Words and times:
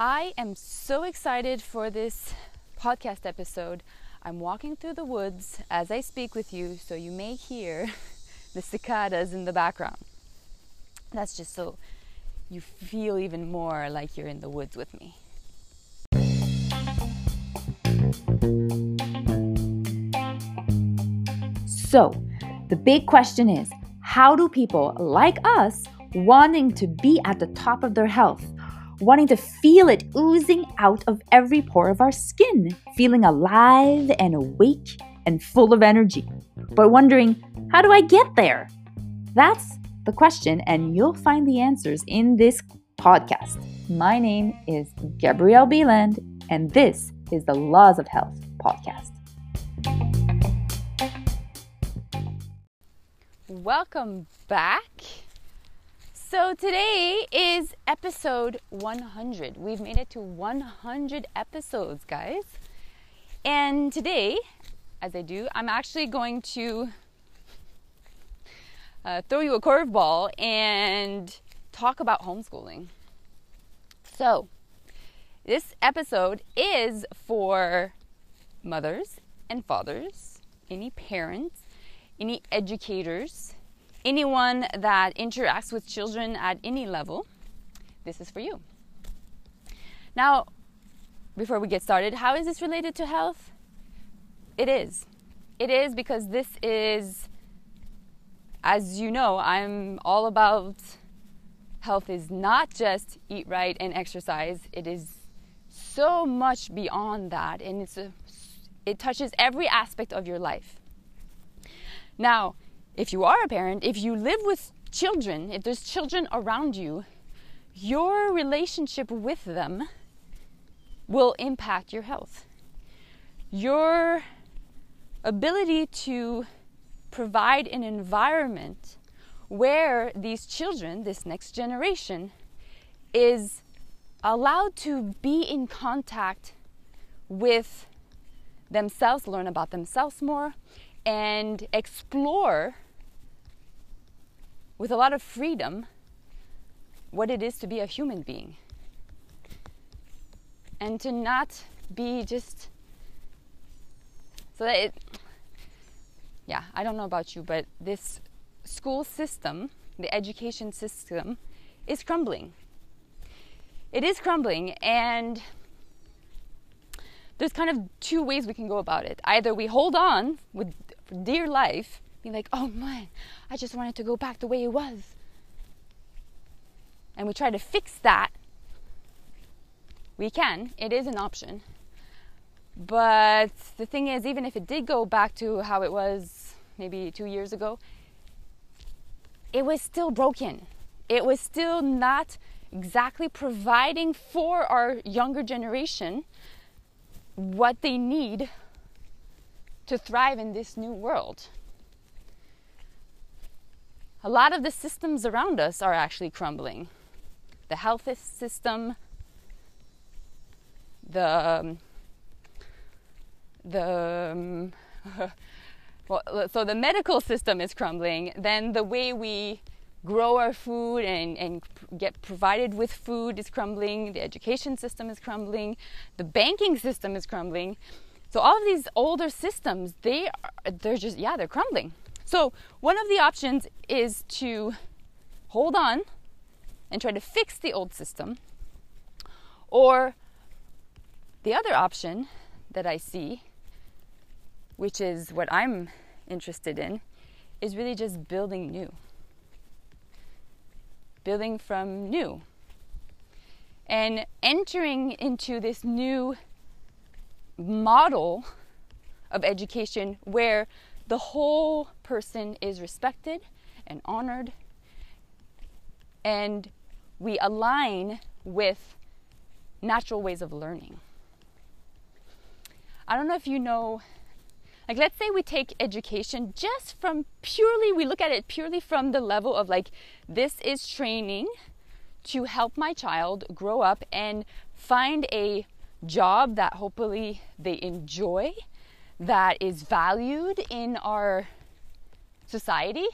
I 0.00 0.32
am 0.38 0.54
so 0.54 1.02
excited 1.02 1.60
for 1.60 1.90
this 1.90 2.32
podcast 2.80 3.26
episode. 3.26 3.82
I'm 4.22 4.38
walking 4.38 4.76
through 4.76 4.94
the 4.94 5.04
woods 5.04 5.58
as 5.72 5.90
I 5.90 6.02
speak 6.02 6.36
with 6.36 6.52
you, 6.52 6.76
so 6.76 6.94
you 6.94 7.10
may 7.10 7.34
hear 7.34 7.88
the 8.54 8.62
cicadas 8.62 9.34
in 9.34 9.44
the 9.44 9.52
background. 9.52 9.96
That's 11.10 11.36
just 11.36 11.52
so 11.52 11.78
you 12.48 12.60
feel 12.60 13.18
even 13.18 13.50
more 13.50 13.90
like 13.90 14.16
you're 14.16 14.28
in 14.28 14.38
the 14.38 14.48
woods 14.48 14.76
with 14.76 14.94
me. 15.00 15.16
So, 21.66 22.14
the 22.68 22.76
big 22.76 23.06
question 23.06 23.48
is 23.48 23.68
how 24.00 24.36
do 24.36 24.48
people 24.48 24.96
like 25.00 25.38
us 25.42 25.82
wanting 26.14 26.70
to 26.74 26.86
be 26.86 27.20
at 27.24 27.40
the 27.40 27.48
top 27.48 27.82
of 27.82 27.96
their 27.96 28.06
health, 28.06 28.44
wanting 29.00 29.28
to 29.28 29.36
feel 29.36 29.88
it 29.88 30.04
oozing 30.16 30.64
out 30.78 31.04
of 31.06 31.22
every 31.30 31.62
pore 31.62 31.88
of 31.88 32.00
our 32.00 32.10
skin, 32.10 32.76
feeling 32.96 33.24
alive 33.24 34.10
and 34.18 34.34
awake 34.34 35.00
and 35.26 35.42
full 35.42 35.72
of 35.72 35.82
energy, 35.82 36.28
but 36.72 36.90
wondering, 36.90 37.40
how 37.70 37.82
do 37.82 37.92
I 37.92 38.00
get 38.00 38.34
there? 38.34 38.68
That's 39.34 39.78
the 40.04 40.12
question, 40.12 40.60
and 40.62 40.96
you'll 40.96 41.14
find 41.14 41.46
the 41.46 41.60
answers 41.60 42.02
in 42.06 42.36
this 42.36 42.60
podcast. 42.98 43.62
My 43.88 44.18
name 44.18 44.58
is 44.66 44.92
Gabriele 45.18 45.66
Beeland, 45.66 46.18
and 46.50 46.70
this 46.72 47.12
is 47.30 47.44
the 47.44 47.54
Laws 47.54 47.98
of 47.98 48.08
Health 48.08 48.36
podcast. 48.58 49.12
Welcome 53.48 54.26
back. 54.48 54.90
So, 56.30 56.52
today 56.52 57.24
is 57.32 57.72
episode 57.86 58.60
100. 58.68 59.56
We've 59.56 59.80
made 59.80 59.96
it 59.96 60.10
to 60.10 60.20
100 60.20 61.26
episodes, 61.34 62.04
guys. 62.04 62.42
And 63.46 63.90
today, 63.90 64.36
as 65.00 65.14
I 65.14 65.22
do, 65.22 65.48
I'm 65.54 65.70
actually 65.70 66.06
going 66.06 66.42
to 66.42 66.90
uh, 69.06 69.22
throw 69.30 69.40
you 69.40 69.54
a 69.54 69.60
curveball 69.62 70.28
and 70.38 71.34
talk 71.72 71.98
about 71.98 72.20
homeschooling. 72.20 72.88
So, 74.12 74.48
this 75.46 75.74
episode 75.80 76.42
is 76.54 77.06
for 77.14 77.94
mothers 78.62 79.16
and 79.48 79.64
fathers, 79.64 80.42
any 80.68 80.90
parents 80.90 81.62
any 82.20 82.42
educators, 82.50 83.54
anyone 84.08 84.66
that 84.78 85.14
interacts 85.16 85.70
with 85.70 85.86
children 85.86 86.34
at 86.34 86.58
any 86.64 86.86
level, 86.86 87.26
this 88.04 88.20
is 88.22 88.30
for 88.30 88.40
you. 88.40 88.60
Now, 90.16 90.46
before 91.36 91.60
we 91.60 91.68
get 91.68 91.82
started, 91.82 92.14
how 92.14 92.34
is 92.34 92.46
this 92.46 92.62
related 92.62 92.94
to 92.96 93.06
health? 93.06 93.52
It 94.56 94.68
is. 94.68 95.04
It 95.58 95.70
is 95.70 95.94
because 95.94 96.28
this 96.28 96.48
is, 96.62 97.28
as 98.64 98.98
you 98.98 99.10
know, 99.10 99.36
I'm 99.36 99.98
all 100.04 100.24
about 100.26 100.76
health 101.80 102.08
is 102.08 102.30
not 102.30 102.72
just 102.72 103.18
eat 103.28 103.46
right 103.46 103.76
and 103.78 103.92
exercise. 103.92 104.60
It 104.72 104.86
is 104.86 105.04
so 105.68 106.24
much 106.24 106.74
beyond 106.74 107.30
that, 107.30 107.60
and 107.60 107.82
it's 107.82 107.98
a, 107.98 108.12
it 108.86 108.98
touches 108.98 109.32
every 109.38 109.68
aspect 109.68 110.12
of 110.14 110.26
your 110.26 110.38
life. 110.38 110.80
Now, 112.16 112.56
if 112.98 113.12
you 113.12 113.22
are 113.22 113.44
a 113.44 113.48
parent, 113.48 113.84
if 113.84 113.96
you 113.96 114.16
live 114.16 114.40
with 114.42 114.72
children, 114.90 115.52
if 115.52 115.62
there's 115.62 115.84
children 115.84 116.26
around 116.32 116.74
you, 116.74 117.04
your 117.72 118.34
relationship 118.34 119.08
with 119.08 119.44
them 119.44 119.88
will 121.06 121.32
impact 121.38 121.92
your 121.92 122.02
health. 122.02 122.44
Your 123.52 124.24
ability 125.22 125.86
to 125.86 126.44
provide 127.12 127.68
an 127.68 127.84
environment 127.84 128.96
where 129.46 130.10
these 130.16 130.44
children, 130.44 131.04
this 131.04 131.24
next 131.24 131.52
generation, 131.52 132.32
is 133.14 133.62
allowed 134.24 134.74
to 134.74 135.14
be 135.22 135.42
in 135.42 135.68
contact 135.68 136.52
with 137.28 137.86
themselves, 138.68 139.28
learn 139.28 139.46
about 139.46 139.70
themselves 139.70 140.20
more, 140.20 140.54
and 141.06 141.68
explore 141.72 142.74
with 144.78 144.90
a 144.90 144.96
lot 144.96 145.12
of 145.12 145.20
freedom 145.20 145.86
what 147.10 147.30
it 147.30 147.42
is 147.42 147.58
to 147.58 147.66
be 147.66 147.80
a 147.80 147.86
human 147.86 148.22
being. 148.22 148.56
And 150.80 151.00
to 151.00 151.12
not 151.12 151.64
be 151.94 152.24
just 152.24 152.68
so 154.56 154.64
that 154.64 154.76
it 154.76 154.94
yeah 156.46 156.64
i 156.74 156.84
don't 156.84 156.98
know 156.98 157.04
about 157.04 157.34
you 157.34 157.42
but 157.42 157.64
this 157.80 158.20
school 158.64 159.04
system 159.04 159.70
the 159.98 160.14
education 160.14 160.72
system 160.72 161.38
is 161.86 162.02
crumbling. 162.04 162.52
It 163.92 164.04
is 164.04 164.20
crumbling 164.20 164.72
and 164.74 165.42
there's 167.38 167.52
kind 167.52 167.70
of 167.70 167.88
two 168.00 168.22
ways 168.22 168.46
we 168.46 168.54
can 168.54 168.68
go 168.68 168.78
about 168.78 169.04
it. 169.04 169.20
Either 169.24 169.54
we 169.54 169.66
hold 169.66 169.94
on 169.96 170.38
with 170.52 170.72
dear 171.24 171.46
life, 171.46 172.00
being 172.22 172.34
like, 172.34 172.48
oh 172.52 172.68
man, 172.68 173.08
I 173.50 173.56
just 173.56 173.74
wanted 173.74 173.94
to 173.96 174.02
go 174.02 174.16
back 174.16 174.38
the 174.38 174.46
way 174.46 174.62
it 174.64 174.72
was. 174.72 175.14
And 177.16 177.26
we 177.26 177.34
try 177.34 177.50
to 177.50 177.58
fix 177.58 177.94
that. 178.02 178.30
We 180.16 180.30
can, 180.30 180.72
it 180.78 180.92
is 180.92 181.06
an 181.06 181.16
option. 181.16 181.62
But 182.76 183.50
the 183.76 183.86
thing 183.86 184.06
is, 184.08 184.24
even 184.24 184.44
if 184.44 184.56
it 184.56 184.66
did 184.66 184.86
go 184.86 185.04
back 185.04 185.34
to 185.36 185.62
how 185.62 185.82
it 185.82 185.92
was 185.92 186.54
maybe 186.76 187.10
two 187.10 187.24
years 187.24 187.52
ago, 187.52 187.78
it 189.52 189.64
was 189.64 189.82
still 189.82 190.10
broken. 190.10 190.66
It 191.08 191.24
was 191.24 191.40
still 191.40 191.82
not 191.82 192.38
exactly 192.70 193.28
providing 193.28 194.12
for 194.12 194.64
our 194.64 194.98
younger 195.04 195.42
generation 195.42 196.24
what 197.34 197.80
they 197.82 197.96
need 197.96 198.50
to 199.86 199.96
thrive 199.96 200.38
in 200.38 200.52
this 200.52 200.76
new 200.76 200.92
world. 200.92 201.48
A 204.24 204.28
lot 204.28 204.52
of 204.52 204.64
the 204.64 204.70
systems 204.70 205.24
around 205.24 205.60
us 205.60 205.80
are 205.80 205.92
actually 205.92 206.30
crumbling. 206.30 206.88
The 207.68 207.76
health 207.76 208.08
system, 208.18 208.96
the 211.08 211.24
um, 211.24 211.78
the 213.64 214.32
um, 214.32 214.72
well, 216.08 216.48
so 216.50 216.64
the 216.64 216.74
medical 216.74 217.20
system 217.20 217.60
is 217.60 217.74
crumbling. 217.74 218.32
Then 218.36 218.72
the 218.72 218.82
way 218.82 219.12
we 219.12 219.60
grow 220.04 220.36
our 220.38 220.52
food 220.52 221.04
and, 221.04 221.36
and 221.36 221.62
get 221.96 222.20
provided 222.22 222.74
with 222.74 222.92
food 222.92 223.38
is 223.38 223.50
crumbling. 223.50 224.14
The 224.14 224.22
education 224.22 224.76
system 224.76 225.10
is 225.10 225.20
crumbling. 225.20 225.76
The 226.16 226.24
banking 226.24 226.76
system 226.76 227.14
is 227.14 227.26
crumbling. 227.26 227.76
So 228.30 228.40
all 228.40 228.58
of 228.58 228.64
these 228.64 228.88
older 228.96 229.30
systems, 229.30 229.94
they 230.02 230.28
are, 230.28 230.70
they're 230.70 230.96
just 230.96 231.18
yeah, 231.18 231.36
they're 231.36 231.46
crumbling. 231.46 231.92
So 232.28 232.52
one 232.80 232.98
of 232.98 233.08
the 233.08 233.18
options 233.18 233.66
is 233.88 234.22
to 234.40 234.74
hold 235.46 235.74
on 235.74 236.02
and 236.90 237.00
try 237.00 237.10
to 237.10 237.20
fix 237.20 237.56
the 237.56 237.72
old 237.72 237.94
system. 237.94 238.36
Or 239.68 240.14
the 241.42 241.54
other 241.54 241.72
option 241.72 242.28
that 242.70 242.86
I 242.86 242.98
see, 242.98 243.44
which 244.76 245.00
is 245.00 245.32
what 245.32 245.50
I'm 245.50 245.88
interested 246.26 246.78
in, 246.78 247.00
is 247.62 247.76
really 247.76 247.94
just 247.94 248.28
building 248.28 248.70
new. 248.70 248.92
Building 251.24 251.56
from 251.56 252.10
new. 252.10 252.42
And 253.86 254.26
entering 254.42 255.12
into 255.12 255.60
this 255.60 255.82
new 255.82 256.36
model 257.56 258.44
of 259.30 259.44
education 259.44 260.18
where 260.24 260.66
the 261.08 261.18
whole 261.18 261.88
person 262.02 262.56
is 262.60 262.80
respected 262.80 263.40
and 263.86 264.00
honored 264.04 264.52
and 266.24 266.70
we 267.18 267.38
align 267.38 268.20
with 268.44 268.94
natural 269.80 270.22
ways 270.22 270.42
of 270.42 270.52
learning. 270.52 271.00
I 273.06 273.16
don't 273.16 273.26
know 273.26 273.34
if 273.34 273.46
you 273.46 273.58
know, 273.58 274.02
like, 274.86 274.98
let's 274.98 275.18
say 275.18 275.30
we 275.30 275.42
take 275.42 275.74
education 275.80 276.52
just 276.54 277.00
from 277.00 277.24
purely, 277.40 277.92
we 277.92 278.04
look 278.04 278.20
at 278.20 278.30
it 278.30 278.46
purely 278.48 278.80
from 278.80 279.12
the 279.12 279.20
level 279.20 279.54
of 279.54 279.68
like, 279.68 279.90
this 280.28 280.60
is 280.60 280.86
training 280.86 281.46
to 282.24 282.44
help 282.44 282.76
my 282.76 282.92
child 282.92 283.44
grow 283.54 283.80
up 283.80 284.04
and 284.12 284.44
find 284.74 285.26
a 285.32 285.66
job 286.04 286.56
that 286.56 286.74
hopefully 286.74 287.40
they 287.58 287.78
enjoy, 287.80 288.52
that 289.20 289.56
is 289.60 289.82
valued 289.82 290.60
in 290.70 290.96
our 290.96 291.48
society, 292.46 293.06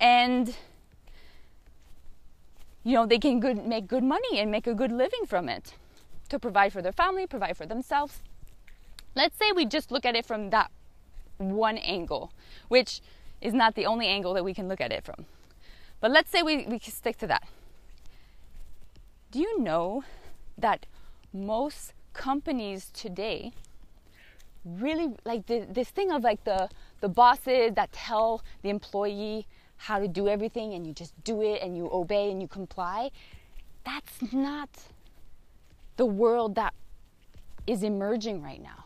and 0.00 0.56
you 2.84 2.94
know 2.94 3.06
they 3.06 3.18
can 3.18 3.40
good, 3.40 3.66
make 3.66 3.86
good 3.86 4.04
money 4.04 4.38
and 4.38 4.50
make 4.50 4.66
a 4.66 4.74
good 4.74 4.92
living 4.92 5.26
from 5.26 5.48
it. 5.48 5.74
to 6.32 6.38
provide 6.38 6.72
for 6.72 6.80
their 6.80 6.92
family, 6.92 7.26
provide 7.26 7.56
for 7.56 7.66
themselves. 7.66 8.22
Let's 9.14 9.36
say 9.36 9.52
we 9.52 9.66
just 9.66 9.92
look 9.92 10.06
at 10.06 10.16
it 10.16 10.24
from 10.24 10.48
that 10.50 10.70
one 11.36 11.76
angle, 11.76 12.32
which 12.68 13.02
is 13.42 13.52
not 13.52 13.74
the 13.74 13.84
only 13.84 14.06
angle 14.06 14.32
that 14.34 14.44
we 14.44 14.54
can 14.54 14.66
look 14.66 14.80
at 14.80 14.90
it 14.92 15.04
from. 15.04 15.26
But 16.00 16.10
let's 16.10 16.30
say 16.30 16.42
we, 16.42 16.64
we 16.66 16.78
stick 16.78 17.18
to 17.18 17.26
that. 17.26 17.46
Do 19.30 19.40
you 19.40 19.60
know 19.60 20.04
that 20.56 20.86
most 21.34 21.92
companies 22.14 22.90
today 22.94 23.52
really 24.64 25.14
like 25.24 25.46
the, 25.46 25.66
this 25.70 25.90
thing 25.90 26.10
of 26.12 26.22
like 26.22 26.44
the 26.44 26.68
the 27.00 27.08
bosses 27.08 27.72
that 27.74 27.92
tell 27.92 28.42
the 28.62 28.68
employee 28.68 29.46
how 29.76 29.98
to 29.98 30.06
do 30.06 30.28
everything 30.28 30.74
and 30.74 30.86
you 30.86 30.92
just 30.92 31.12
do 31.24 31.42
it 31.42 31.60
and 31.62 31.76
you 31.76 31.88
obey 31.92 32.30
and 32.30 32.40
you 32.40 32.46
comply 32.46 33.10
that's 33.84 34.32
not 34.32 34.68
the 35.96 36.06
world 36.06 36.54
that 36.54 36.74
is 37.66 37.82
emerging 37.82 38.42
right 38.42 38.62
now. 38.62 38.84